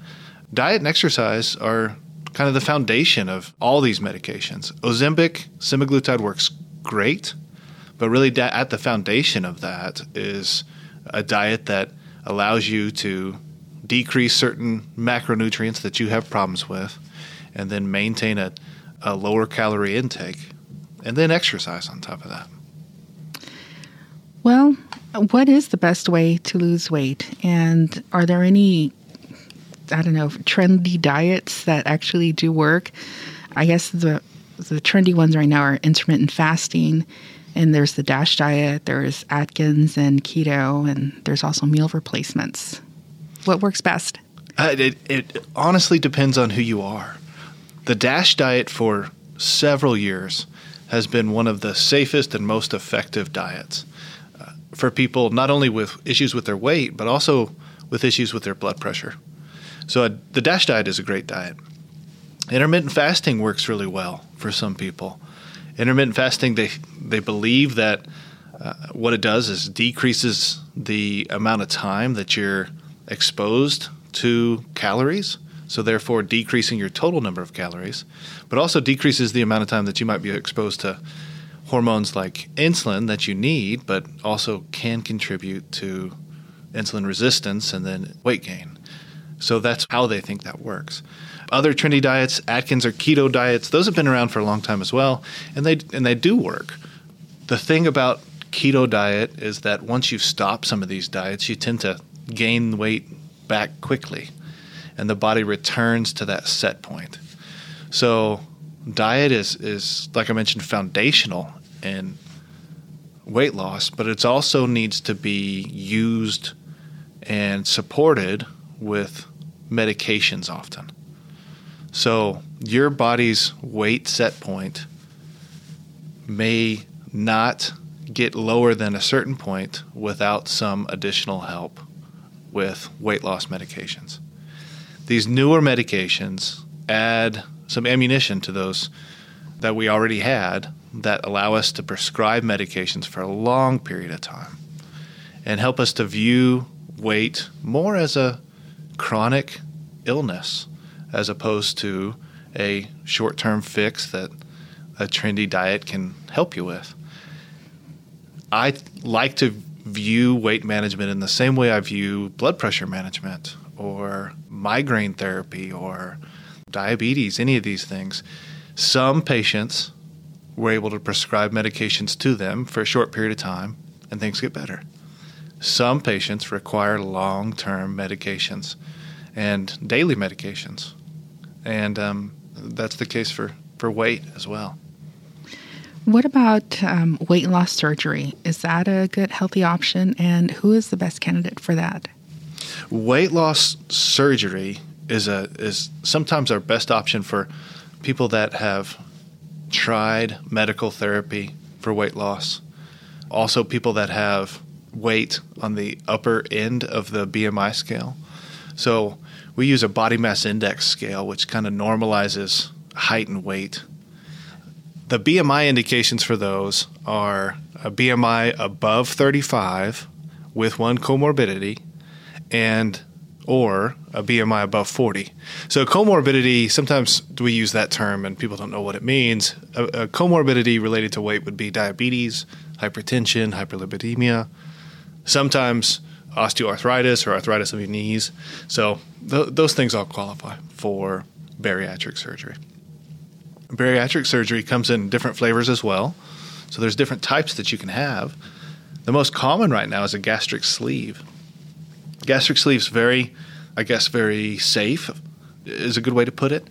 diet 0.54 0.80
and 0.80 0.88
exercise 0.88 1.56
are 1.56 1.96
kind 2.34 2.48
of 2.48 2.54
the 2.54 2.62
foundation 2.62 3.30
of 3.30 3.54
all 3.62 3.82
these 3.82 4.00
medications. 4.00 4.72
Ozempic, 4.82 5.48
semaglutide 5.60 6.20
works 6.20 6.50
great, 6.82 7.34
but 7.98 8.10
really 8.10 8.36
at 8.42 8.70
the 8.70 8.78
foundation 8.78 9.46
of 9.46 9.62
that 9.62 10.02
is 10.16 10.64
a 11.08 11.24
diet 11.24 11.68
that 11.68 11.92
allows 12.26 12.68
you 12.68 12.92
to 12.92 13.38
decrease 13.86 14.36
certain 14.36 14.82
macronutrients 14.98 15.82
that 15.82 16.00
you 16.00 16.08
have 16.10 16.30
problems 16.30 16.68
with, 16.68 16.98
and 17.54 17.70
then 17.70 17.92
maintain 17.92 18.38
a, 18.38 18.52
a 19.02 19.16
lower 19.16 19.46
calorie 19.46 19.96
intake, 19.96 20.50
and 21.06 21.16
then 21.16 21.30
exercise 21.32 21.90
on 21.90 22.00
top 22.00 22.24
of 22.24 22.30
that. 22.30 22.48
Well, 24.42 24.76
what 25.32 25.48
is 25.48 25.68
the 25.68 25.78
best 25.78 26.10
way 26.10 26.38
to 26.38 26.58
lose 26.58 26.90
weight? 26.90 27.30
And 27.44 28.04
are 28.12 28.26
there 28.26 28.44
any, 28.44 28.92
I 29.92 30.02
don't 30.02 30.14
know, 30.14 30.30
trendy 30.30 31.00
diets 31.00 31.66
that 31.66 31.86
actually 31.88 32.32
do 32.32 32.52
work? 32.52 32.92
I 33.56 33.66
guess 33.66 33.90
the 33.90 34.22
the 34.58 34.80
trendy 34.80 35.14
ones 35.14 35.36
right 35.36 35.50
now 35.50 35.62
are 35.62 35.80
intermittent 35.84 36.32
fasting, 36.32 37.06
and 37.56 37.74
there's 37.74 37.94
the 37.94 38.04
DASH 38.04 38.38
diet, 38.38 38.86
there's 38.86 39.26
Atkins 39.30 39.98
and 39.98 40.24
keto, 40.24 40.90
and 40.90 41.20
there's 41.26 41.44
also 41.44 41.66
meal 41.66 41.90
replacements. 41.94 42.80
What 43.46 43.62
works 43.62 43.82
best? 43.82 44.20
Uh, 44.58 44.76
it, 44.78 44.98
it 45.10 45.46
honestly 45.56 46.00
depends 46.00 46.38
on 46.38 46.52
who 46.52 46.62
you 46.62 46.82
are. 46.82 47.18
The 47.86 47.96
DASH 47.96 48.36
diet 48.36 48.70
for 48.70 49.10
several 49.38 49.98
years 49.98 50.46
has 50.88 51.08
been 51.08 51.32
one 51.32 51.48
of 51.48 51.62
the 51.62 51.74
safest 51.74 52.36
and 52.36 52.46
most 52.46 52.74
effective 52.74 53.34
diets 53.34 53.86
uh, 54.40 54.52
for 54.74 54.92
people 54.92 55.32
not 55.32 55.50
only 55.50 55.70
with 55.70 55.98
issues 56.08 56.36
with 56.36 56.46
their 56.46 56.56
weight, 56.56 56.96
but 56.96 57.08
also 57.08 57.52
with 57.90 58.04
issues 58.04 58.34
with 58.34 58.44
their 58.44 58.56
blood 58.56 58.80
pressure. 58.80 59.16
So, 59.88 60.04
uh, 60.04 60.10
the 60.32 60.42
DASH 60.42 60.68
diet 60.68 60.88
is 60.88 61.00
a 61.00 61.04
great 61.04 61.28
diet. 61.28 61.58
Intermittent 62.52 62.92
fasting 62.92 63.40
works 63.40 63.70
really 63.70 63.88
well 63.88 64.26
for 64.38 64.52
some 64.52 64.76
people. 64.76 65.20
Intermittent 65.78 66.16
fasting, 66.16 66.56
they, 66.56 66.70
they 67.02 67.20
believe 67.20 67.76
that 67.76 68.06
uh, 68.60 68.74
what 68.92 69.14
it 69.14 69.22
does 69.22 69.50
is 69.50 69.68
decreases 69.70 70.62
the 70.76 71.28
amount 71.30 71.62
of 71.62 71.68
time 71.68 72.14
that 72.14 72.38
you're 72.38 72.70
exposed 73.08 73.90
to 74.14 74.64
calories, 74.76 75.38
so 75.68 75.82
therefore 75.82 76.22
decreasing 76.22 76.78
your 76.78 76.90
total 76.90 77.22
number 77.22 77.42
of 77.42 77.54
calories, 77.54 78.06
but 78.50 78.60
also 78.60 78.80
decreases 78.80 79.34
the 79.34 79.42
amount 79.42 79.64
of 79.64 79.68
time 79.68 79.86
that 79.86 80.00
you 80.00 80.06
might 80.06 80.22
be 80.22 80.30
exposed 80.30 80.80
to 80.82 81.00
hormones 81.68 82.16
like 82.16 82.50
insulin 82.56 83.08
that 83.08 83.28
you 83.28 83.34
need, 83.34 83.86
but 83.86 84.06
also 84.24 84.64
can 84.72 85.02
contribute 85.02 85.72
to 85.72 86.12
insulin 86.74 87.06
resistance 87.06 87.74
and 87.74 87.86
then 87.86 88.18
weight 88.24 88.44
gain. 88.44 88.73
So 89.44 89.60
that's 89.60 89.86
how 89.90 90.08
they 90.08 90.22
think 90.22 90.44
that 90.44 90.62
works. 90.62 91.04
Other 91.52 91.74
trendy 91.74 92.02
diets, 92.02 92.42
Atkins 92.48 92.86
or 92.86 92.92
keto 92.92 93.32
diets, 93.32 93.70
those 93.70 93.86
have 93.86 93.96
been 93.96 94.08
around 94.08 94.30
for 94.30 94.40
a 94.40 94.44
long 94.44 94.62
time 94.62 94.82
as 94.82 94.94
well, 94.94 95.24
and 95.56 95.66
they 95.66 95.80
and 95.94 96.06
they 96.06 96.16
do 96.16 96.36
work. 96.36 96.76
The 97.48 97.58
thing 97.58 97.86
about 97.86 98.22
keto 98.52 98.90
diet 98.90 99.42
is 99.42 99.62
that 99.62 99.84
once 99.84 100.12
you 100.12 100.18
stop 100.18 100.66
some 100.66 100.82
of 100.82 100.90
these 100.90 101.08
diets, 101.08 101.50
you 101.50 101.56
tend 101.56 101.82
to 101.82 102.00
gain 102.28 102.78
weight 102.78 103.06
back 103.48 103.82
quickly, 103.82 104.30
and 104.98 105.10
the 105.10 105.16
body 105.16 105.44
returns 105.44 106.14
to 106.14 106.26
that 106.26 106.48
set 106.48 106.82
point. 106.82 107.20
So 107.92 108.40
diet 108.92 109.32
is 109.32 109.56
is 109.58 110.10
like 110.16 110.30
I 110.30 110.34
mentioned 110.34 110.64
foundational 110.64 111.54
in 111.84 112.18
weight 113.26 113.54
loss, 113.54 113.90
but 113.90 114.08
it 114.08 114.26
also 114.26 114.66
needs 114.66 115.02
to 115.02 115.14
be 115.14 115.62
used 115.70 116.54
and 117.24 117.68
supported 117.68 118.46
with 118.80 119.26
medications 119.74 120.50
often. 120.50 120.92
So 121.92 122.42
your 122.60 122.90
body's 122.90 123.54
weight 123.62 124.08
set 124.08 124.40
point 124.40 124.86
may 126.28 126.86
not 127.12 127.74
get 128.12 128.36
lower 128.36 128.76
than 128.76 128.96
a 128.96 129.02
certain 129.02 129.36
point 129.36 129.84
without 129.94 130.48
some 130.48 130.86
additional 130.90 131.42
help 131.42 131.80
with 132.52 132.90
weight 133.00 133.24
loss 133.24 133.48
medications. 133.48 134.20
These 135.08 135.28
newer 135.28 135.62
medications 135.62 136.62
add 136.88 137.44
some 137.68 137.86
ammunition 137.86 138.40
to 138.42 138.52
those 138.52 138.90
that 139.60 139.76
we 139.76 139.90
already 139.90 140.20
had 140.20 140.74
that 140.94 141.22
allow 141.26 141.56
us 141.56 141.72
to 141.74 141.84
prescribe 141.84 142.44
medications 142.44 143.06
for 143.06 143.22
a 143.22 143.28
long 143.28 143.80
period 143.80 144.12
of 144.12 144.22
time 144.22 144.58
and 145.46 145.60
help 145.60 145.80
us 145.80 145.94
to 145.94 146.06
view 146.06 146.68
weight 146.98 147.50
more 147.62 147.96
as 147.96 148.16
a 148.16 148.40
chronic 148.98 149.60
illness 150.06 150.68
as 151.12 151.30
opposed 151.30 151.78
to 151.80 152.16
a 152.56 152.88
short 153.04 153.38
term 153.38 153.62
fix 153.62 154.12
that 154.12 154.30
a 155.00 155.06
trendy 155.06 155.50
diet 155.50 155.86
can 155.86 156.14
help 156.32 156.56
you 156.56 156.66
with. 156.66 156.94
I 158.52 158.76
like 159.02 159.36
to 159.38 159.50
view 159.50 160.36
weight 160.36 160.64
management 160.64 161.10
in 161.10 161.20
the 161.20 161.28
same 161.28 161.56
way 161.56 161.72
I 161.72 161.80
view 161.80 162.30
blood 162.30 162.58
pressure 162.58 162.88
management 162.88 163.56
or 163.78 164.34
migraine 164.48 165.14
therapy 165.14 165.72
or 165.72 166.18
diabetes, 166.70 167.40
any 167.40 167.58
of 167.58 167.64
these 167.64 167.86
things. 167.86 168.24
Some 168.76 169.22
patients 169.22 169.92
were 170.56 170.72
able 170.72 170.90
to 170.92 171.00
prescribe 171.00 171.52
medications 171.52 172.18
to 172.20 172.36
them 172.36 172.66
for 172.66 172.82
a 172.82 172.86
short 172.86 173.12
period 173.12 173.32
of 173.32 173.38
time 173.38 173.76
and 174.12 174.20
things 174.20 174.40
get 174.40 174.54
better. 174.54 174.82
Some 175.64 176.02
patients 176.02 176.52
require 176.52 177.00
long 177.00 177.54
term 177.54 177.96
medications 177.96 178.76
and 179.34 179.88
daily 179.88 180.14
medications. 180.14 180.92
And 181.64 181.98
um, 181.98 182.34
that's 182.54 182.98
the 182.98 183.06
case 183.06 183.32
for, 183.32 183.54
for 183.78 183.90
weight 183.90 184.24
as 184.36 184.46
well. 184.46 184.78
What 186.04 186.26
about 186.26 186.84
um, 186.84 187.18
weight 187.30 187.48
loss 187.48 187.72
surgery? 187.72 188.34
Is 188.44 188.58
that 188.58 188.90
a 188.90 189.08
good, 189.10 189.32
healthy 189.32 189.64
option? 189.64 190.16
And 190.20 190.52
who 190.52 190.74
is 190.74 190.90
the 190.90 190.98
best 190.98 191.22
candidate 191.22 191.62
for 191.62 191.76
that? 191.76 192.10
Weight 192.90 193.32
loss 193.32 193.78
surgery 193.88 194.80
is 195.08 195.30
a 195.30 195.50
is 195.60 195.90
sometimes 196.04 196.52
our 196.52 196.60
best 196.60 196.92
option 196.92 197.22
for 197.22 197.48
people 198.02 198.28
that 198.28 198.52
have 198.52 198.98
tried 199.70 200.40
medical 200.52 200.92
therapy 200.92 201.56
for 201.80 201.94
weight 201.94 202.18
loss. 202.18 202.60
Also, 203.32 203.64
people 203.64 203.94
that 203.94 204.10
have 204.10 204.62
weight 204.96 205.40
on 205.62 205.76
the 205.76 205.98
upper 206.08 206.44
end 206.52 206.84
of 206.84 207.12
the 207.12 207.28
BMI 207.28 207.74
scale. 207.74 208.16
So, 208.76 209.18
we 209.56 209.68
use 209.68 209.84
a 209.84 209.90
body 209.90 210.18
mass 210.18 210.46
index 210.46 210.88
scale, 210.88 211.28
which 211.28 211.48
kind 211.48 211.68
of 211.68 211.74
normalizes 211.74 212.72
height 212.96 213.28
and 213.28 213.44
weight. 213.44 213.84
The 215.10 215.20
BMI 215.20 215.70
indications 215.70 216.24
for 216.24 216.36
those 216.36 216.88
are 217.06 217.58
a 217.84 217.92
BMI 217.92 218.56
above 218.58 219.10
35 219.10 220.08
with 220.54 220.80
one 220.80 220.98
comorbidity 220.98 221.80
and 222.52 223.02
or 223.46 223.96
a 224.14 224.24
BMI 224.24 224.64
above 224.64 224.88
40. 224.88 225.30
So, 225.68 225.86
comorbidity, 225.86 226.72
sometimes 226.72 227.24
we 227.40 227.52
use 227.52 227.74
that 227.74 227.92
term 227.92 228.26
and 228.26 228.38
people 228.38 228.58
don't 228.58 228.72
know 228.72 228.82
what 228.82 228.96
it 228.96 229.04
means. 229.04 229.56
A, 229.76 229.84
a 229.84 230.08
comorbidity 230.08 230.82
related 230.82 231.12
to 231.14 231.22
weight 231.22 231.44
would 231.46 231.58
be 231.58 231.70
diabetes, 231.70 232.46
hypertension, 232.78 233.54
hyperlipidemia, 233.54 234.48
sometimes 235.26 236.00
osteoarthritis 236.36 237.28
or 237.28 237.34
arthritis 237.34 237.74
of 237.74 237.80
your 237.80 237.90
knees. 237.90 238.32
So, 238.68 239.00
th- 239.30 239.50
those 239.52 239.74
things 239.74 239.94
all 239.94 240.06
qualify 240.06 240.58
for 240.70 241.26
bariatric 241.60 242.18
surgery. 242.18 242.56
Bariatric 243.68 244.26
surgery 244.26 244.64
comes 244.64 244.90
in 244.90 245.10
different 245.10 245.38
flavors 245.38 245.70
as 245.70 245.84
well. 245.84 246.16
So, 246.70 246.82
there's 246.82 246.96
different 246.96 247.22
types 247.22 247.54
that 247.56 247.72
you 247.72 247.78
can 247.78 247.90
have. 247.90 248.36
The 249.06 249.12
most 249.12 249.34
common 249.34 249.72
right 249.72 249.90
now 249.90 250.04
is 250.04 250.14
a 250.14 250.20
gastric 250.20 250.64
sleeve. 250.64 251.22
Gastric 252.26 252.58
sleeve's 252.58 252.88
very, 252.88 253.34
I 253.76 253.84
guess, 253.84 254.08
very 254.08 254.58
safe, 254.58 255.10
is 255.66 255.98
a 255.98 256.02
good 256.02 256.14
way 256.14 256.26
to 256.26 256.32
put 256.32 256.52
it. 256.52 256.68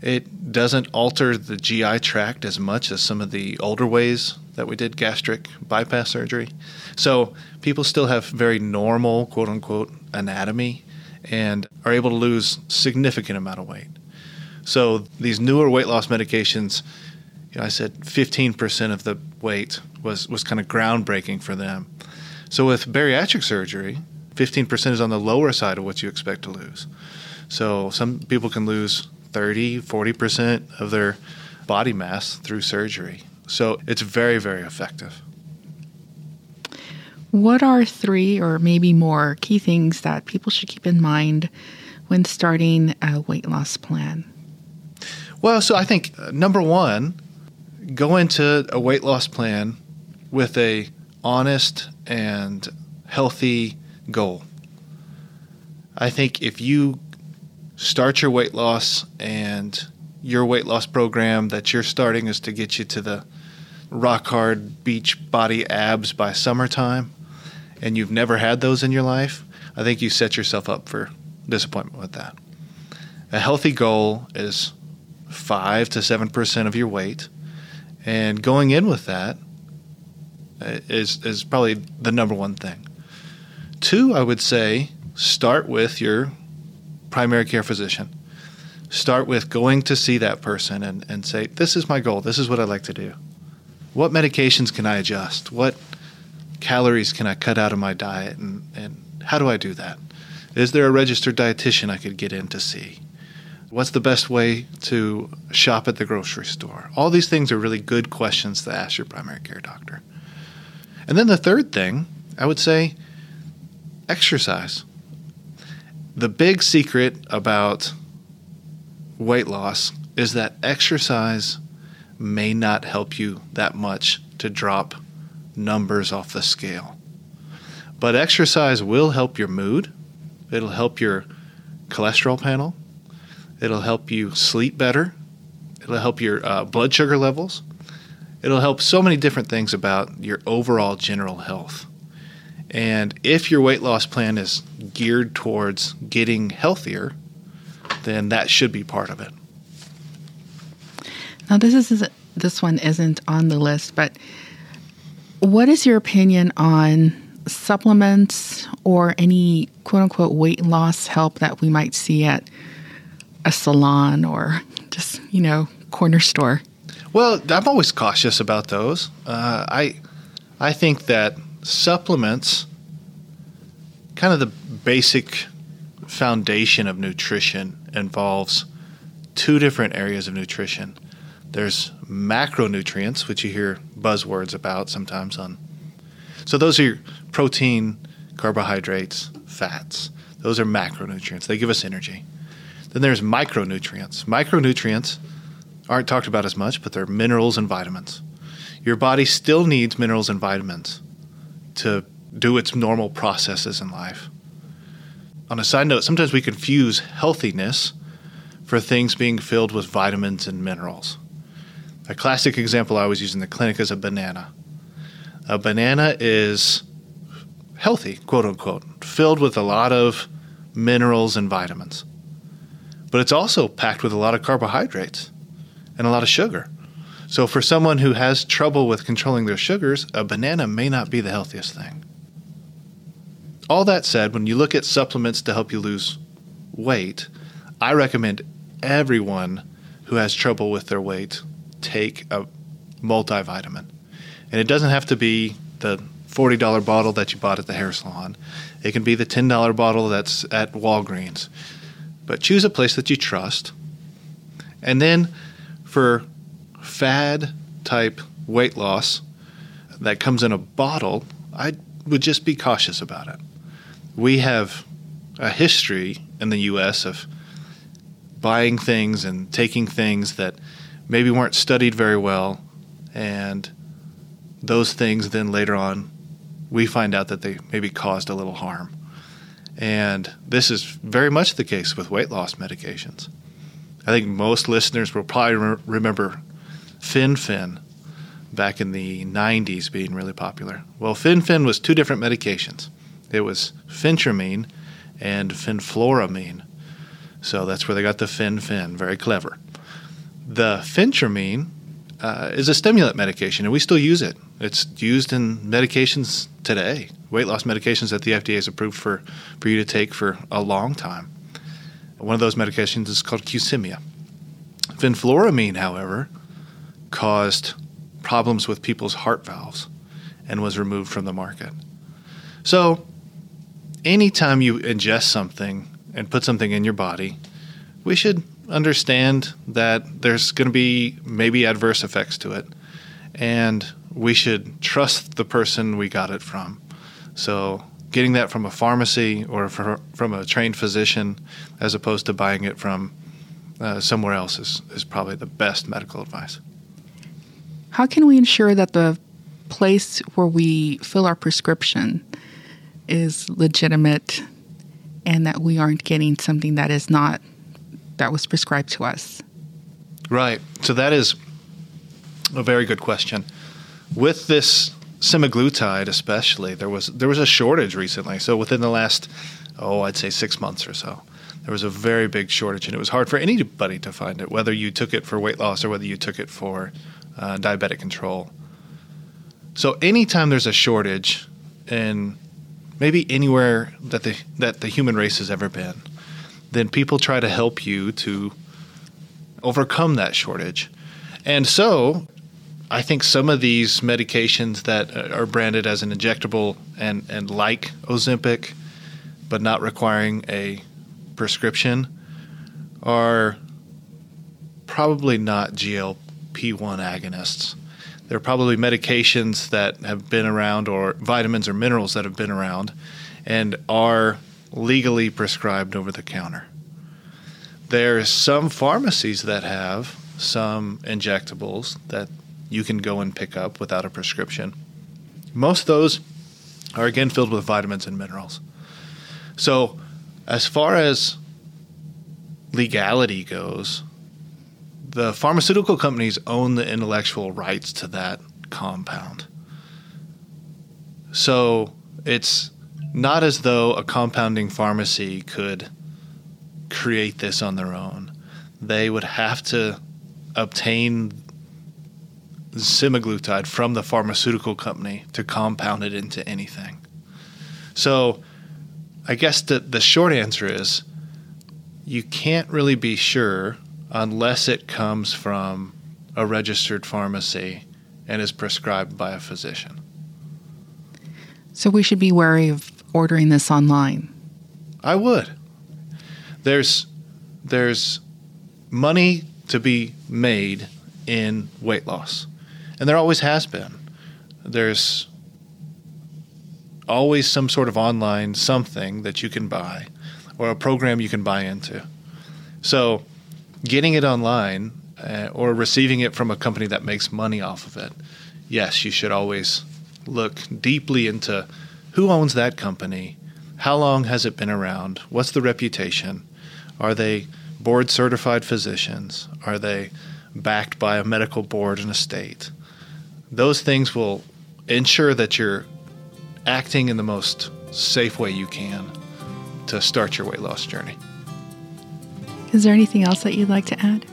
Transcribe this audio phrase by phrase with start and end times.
[0.00, 4.66] It doesn't alter the GI tract as much as some of the older ways that
[4.66, 6.48] we did gastric bypass surgery.
[6.96, 10.84] So people still have very normal, quote unquote, anatomy
[11.30, 13.86] and are able to lose significant amount of weight.
[14.64, 16.82] So these newer weight loss medications,
[17.52, 21.86] you know, I said 15% of the weight was, was kind of groundbreaking for them.
[22.50, 23.98] So with bariatric surgery,
[24.34, 26.88] 15% is on the lower side of what you expect to lose.
[27.48, 31.16] So some people can lose 30, 40% of their
[31.68, 33.22] body mass through surgery.
[33.48, 35.22] So it's very, very effective.
[37.30, 41.50] What are three or maybe more key things that people should keep in mind
[42.06, 44.24] when starting a weight loss plan?
[45.42, 47.20] Well, so I think uh, number one,
[47.94, 49.76] go into a weight loss plan
[50.30, 50.88] with a
[51.24, 52.68] honest and
[53.06, 53.76] healthy
[54.10, 54.42] goal.
[55.96, 56.98] I think if you
[57.76, 59.86] start your weight loss and
[60.22, 63.24] your weight loss program that you're starting is to get you to the
[63.90, 67.12] rock hard beach body abs by summertime
[67.80, 69.44] and you've never had those in your life,
[69.76, 71.10] I think you set yourself up for
[71.48, 72.36] disappointment with that.
[73.32, 74.72] A healthy goal is
[75.30, 77.28] 5 to 7% of your weight
[78.04, 79.36] and going in with that
[80.88, 82.86] is is probably the number one thing.
[83.80, 86.32] Two, I would say, start with your
[87.10, 88.14] primary care physician.
[88.90, 92.20] Start with going to see that person and, and say, This is my goal.
[92.20, 93.14] This is what I'd like to do.
[93.98, 95.50] What medications can I adjust?
[95.50, 95.74] What
[96.60, 98.38] calories can I cut out of my diet?
[98.38, 99.98] And, and how do I do that?
[100.54, 103.00] Is there a registered dietitian I could get in to see?
[103.70, 106.90] What's the best way to shop at the grocery store?
[106.94, 110.00] All these things are really good questions to ask your primary care doctor.
[111.08, 112.06] And then the third thing,
[112.38, 112.94] I would say
[114.08, 114.84] exercise.
[116.14, 117.92] the big secret about
[119.18, 121.58] weight loss is that exercise
[122.18, 124.94] may not help you that much to drop
[125.54, 126.96] numbers off the scale.
[127.98, 129.92] But exercise will help your mood,
[130.52, 131.24] it'll help your
[131.88, 132.74] cholesterol panel,
[133.60, 135.14] it'll help you sleep better,
[135.82, 137.62] it'll help your uh, blood sugar levels,
[138.42, 141.86] it'll help so many different things about your overall general health.
[142.70, 147.14] And if your weight loss plan is geared towards getting healthier,
[148.04, 149.32] then that should be part of it.
[151.50, 152.04] Now, this is
[152.36, 154.12] this one isn't on the list, but
[155.40, 157.12] what is your opinion on
[157.46, 162.48] supplements or any quote unquote weight loss help that we might see at
[163.44, 166.60] a salon or just, you know, corner store?
[167.12, 169.10] Well, I'm always cautious about those.
[169.26, 170.00] Uh, I,
[170.60, 172.66] I think that supplements,
[174.14, 175.46] kind of the basic
[176.06, 178.66] foundation of nutrition, involves
[179.34, 180.98] two different areas of nutrition.
[181.50, 185.58] There's macronutrients, which you hear buzzwords about sometimes on.
[186.44, 187.00] So those are
[187.32, 187.98] protein,
[188.36, 190.10] carbohydrates, fats.
[190.38, 191.46] Those are macronutrients.
[191.46, 192.24] They give us energy.
[192.90, 194.24] Then there's micronutrients.
[194.24, 195.18] Micronutrients
[195.88, 198.22] aren't talked about as much, but they're minerals and vitamins.
[198.82, 201.00] Your body still needs minerals and vitamins
[201.76, 202.04] to
[202.36, 204.28] do its normal processes in life.
[205.50, 207.94] On a side note, sometimes we confuse healthiness
[208.64, 211.16] for things being filled with vitamins and minerals.
[212.08, 214.52] A classic example I always use in the clinic is a banana.
[215.46, 216.82] A banana is
[217.76, 220.26] healthy, quote unquote, filled with a lot of
[220.74, 222.04] minerals and vitamins.
[223.10, 225.30] But it's also packed with a lot of carbohydrates
[225.98, 226.68] and a lot of sugar.
[227.26, 231.20] So, for someone who has trouble with controlling their sugars, a banana may not be
[231.20, 232.04] the healthiest thing.
[233.68, 236.16] All that said, when you look at supplements to help you lose
[236.72, 237.28] weight,
[237.82, 238.42] I recommend
[238.82, 239.62] everyone
[240.04, 241.42] who has trouble with their weight
[241.80, 242.46] take a
[243.02, 243.86] multivitamin.
[244.50, 247.92] And it doesn't have to be the $40 bottle that you bought at the hair
[247.92, 248.36] salon.
[248.82, 251.48] It can be the $10 bottle that's at Walgreens.
[252.26, 253.72] But choose a place that you trust.
[254.82, 255.28] And then
[255.84, 256.24] for
[256.80, 257.50] fad
[257.84, 259.22] type weight loss
[260.00, 261.72] that comes in a bottle, I
[262.06, 263.40] would just be cautious about it.
[264.16, 264.84] We have
[265.38, 267.26] a history in the US of
[268.40, 270.54] buying things and taking things that
[271.08, 272.60] maybe weren't studied very well,
[273.14, 273.70] and
[274.62, 276.10] those things then later on
[276.70, 278.94] we find out that they maybe caused a little harm.
[279.76, 283.28] And this is very much the case with weight loss medications.
[284.06, 286.40] I think most listeners will probably re- remember
[287.00, 287.80] Fen-Phen
[288.52, 290.82] back in the 90s being really popular.
[290.98, 292.88] Well, Fen-Phen was two different medications.
[293.30, 294.66] It was phentermine
[295.20, 296.64] and fenfluramine.
[297.40, 298.96] So that's where they got the Fen-Phen.
[298.96, 299.58] Very clever.
[300.48, 301.66] The phentermine
[302.22, 304.34] uh, is a stimulant medication, and we still use it.
[304.60, 309.22] It's used in medications today, weight loss medications that the FDA has approved for,
[309.60, 311.30] for you to take for a long time.
[312.16, 314.00] One of those medications is called Qsymia.
[314.94, 316.30] Fenfluramine, however,
[317.10, 317.74] caused
[318.22, 319.86] problems with people's heart valves
[320.48, 321.70] and was removed from the market.
[322.64, 323.06] So,
[324.02, 327.36] anytime you ingest something and put something in your body,
[328.02, 332.66] we should understand that there's going to be maybe adverse effects to it.
[333.34, 336.80] And we should trust the person we got it from.
[337.34, 341.38] So, getting that from a pharmacy or from a trained physician
[341.78, 343.12] as opposed to buying it from
[343.80, 346.58] uh, somewhere else is, is probably the best medical advice.
[347.90, 349.18] How can we ensure that the
[349.68, 352.24] place where we fill our prescription
[353.08, 354.42] is legitimate
[355.26, 357.40] and that we aren't getting something that is not
[358.18, 359.42] that was prescribed to us?
[360.30, 360.60] Right.
[360.82, 361.34] So that is
[362.54, 363.44] a very good question.
[364.14, 368.38] With this semaglutide, especially, there was there was a shortage recently.
[368.38, 369.28] So within the last,
[369.78, 371.22] oh, I'd say six months or so,
[371.64, 374.50] there was a very big shortage, and it was hard for anybody to find it,
[374.50, 376.92] whether you took it for weight loss or whether you took it for
[377.36, 378.50] uh, diabetic control.
[379.74, 381.46] So anytime there's a shortage,
[381.86, 382.36] in
[382.98, 386.02] maybe anywhere that the that the human race has ever been,
[386.70, 388.52] then people try to help you to
[389.62, 390.90] overcome that shortage.
[391.44, 392.26] And so,
[392.90, 397.50] I think some of these medications that uh, are branded as an injectable and, and
[397.50, 398.72] like Ozempic,
[399.48, 400.82] but not requiring a
[401.36, 402.06] prescription,
[403.02, 403.56] are
[404.86, 407.74] probably not GLP 1 agonists.
[408.26, 412.92] They're probably medications that have been around, or vitamins or minerals that have been around,
[413.46, 414.38] and are
[414.72, 416.66] legally prescribed over the counter.
[417.88, 422.28] There's some pharmacies that have some injectables that
[422.70, 424.74] you can go and pick up without a prescription.
[425.54, 426.20] Most of those
[426.94, 428.60] are again filled with vitamins and minerals.
[429.56, 429.98] So,
[430.46, 431.36] as far as
[432.72, 434.02] legality goes,
[435.08, 439.46] the pharmaceutical companies own the intellectual rights to that compound.
[441.32, 441.92] So,
[442.24, 442.70] it's
[443.12, 445.88] not as though a compounding pharmacy could
[446.90, 448.32] create this on their own.
[448.80, 450.00] They would have to
[450.54, 451.32] obtain
[452.72, 456.98] semaglutide from the pharmaceutical company to compound it into anything.
[457.94, 458.42] So,
[459.26, 461.02] I guess the, the short answer is
[462.04, 463.76] you can't really be sure
[464.10, 465.92] unless it comes from
[466.36, 467.84] a registered pharmacy
[468.26, 470.00] and is prescribed by a physician.
[471.72, 474.32] So, we should be wary of ordering this online.
[475.02, 475.50] I would.
[476.62, 477.06] There's
[477.64, 478.20] there's
[478.90, 480.88] money to be made
[481.26, 482.46] in weight loss.
[482.98, 483.94] And there always has been.
[484.64, 485.28] There's
[487.08, 490.06] always some sort of online something that you can buy
[490.58, 492.06] or a program you can buy into.
[492.82, 493.22] So,
[493.84, 494.92] getting it online
[495.22, 498.12] uh, or receiving it from a company that makes money off of it,
[498.68, 499.84] yes, you should always
[500.26, 501.66] look deeply into
[502.12, 503.36] who owns that company,
[503.78, 506.46] how long has it been around, what's the reputation,
[506.98, 507.46] are they
[507.78, 510.10] board certified physicians, are they
[510.54, 512.70] backed by a medical board and a state?
[513.50, 514.42] Those things will
[514.88, 515.86] ensure that you're
[516.66, 519.10] acting in the most safe way you can
[519.86, 521.16] to start your weight loss journey.
[522.72, 524.26] Is there anything else that you'd like to add?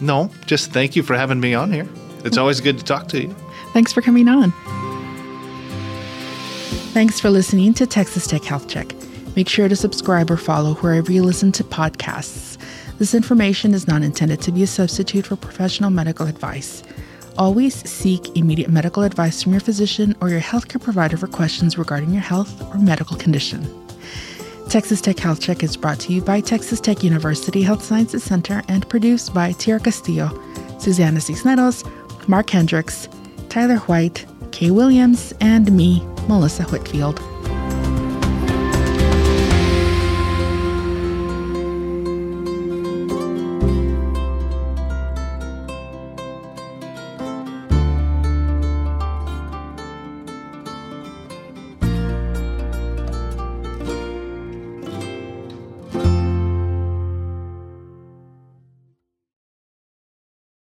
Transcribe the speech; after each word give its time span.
No, 0.00 0.30
just 0.46 0.72
thank 0.72 0.96
you 0.96 1.02
for 1.02 1.14
having 1.14 1.40
me 1.40 1.54
on 1.54 1.72
here. 1.72 1.88
It's 2.24 2.38
always 2.38 2.60
good 2.60 2.78
to 2.78 2.84
talk 2.84 3.08
to 3.08 3.20
you. 3.20 3.34
Thanks 3.72 3.92
for 3.92 4.00
coming 4.00 4.28
on. 4.28 4.52
Thanks 6.92 7.20
for 7.20 7.30
listening 7.30 7.74
to 7.74 7.86
Texas 7.86 8.26
Tech 8.26 8.42
Health 8.42 8.66
Check. 8.66 8.92
Make 9.36 9.48
sure 9.48 9.68
to 9.68 9.76
subscribe 9.76 10.30
or 10.30 10.36
follow 10.36 10.74
wherever 10.76 11.12
you 11.12 11.22
listen 11.22 11.52
to 11.52 11.62
podcasts. 11.62 12.56
This 12.98 13.14
information 13.14 13.74
is 13.74 13.86
not 13.86 14.02
intended 14.02 14.40
to 14.40 14.50
be 14.50 14.64
a 14.64 14.66
substitute 14.66 15.26
for 15.26 15.36
professional 15.36 15.90
medical 15.90 16.26
advice. 16.26 16.82
Always 17.36 17.88
seek 17.88 18.36
immediate 18.36 18.70
medical 18.70 19.04
advice 19.04 19.42
from 19.42 19.52
your 19.52 19.60
physician 19.60 20.16
or 20.20 20.30
your 20.30 20.40
healthcare 20.40 20.82
provider 20.82 21.16
for 21.16 21.28
questions 21.28 21.78
regarding 21.78 22.10
your 22.10 22.22
health 22.22 22.60
or 22.74 22.78
medical 22.78 23.16
condition. 23.16 23.68
Texas 24.68 25.00
Tech 25.00 25.18
Health 25.18 25.40
Check 25.40 25.62
is 25.62 25.76
brought 25.76 26.00
to 26.00 26.12
you 26.12 26.20
by 26.20 26.40
Texas 26.40 26.80
Tech 26.80 27.04
University 27.04 27.62
Health 27.62 27.84
Sciences 27.84 28.24
Center 28.24 28.62
and 28.66 28.88
produced 28.88 29.32
by 29.32 29.52
Tierra 29.52 29.78
Castillo, 29.78 30.30
Susanna 30.80 31.20
Cisneros, 31.20 31.84
Mark 32.26 32.50
Hendricks, 32.50 33.08
Tyler 33.50 33.78
White, 33.80 34.26
Kay 34.50 34.70
Williams, 34.70 35.32
and 35.40 35.70
me, 35.70 36.02
Melissa 36.28 36.64
Whitfield. 36.64 37.37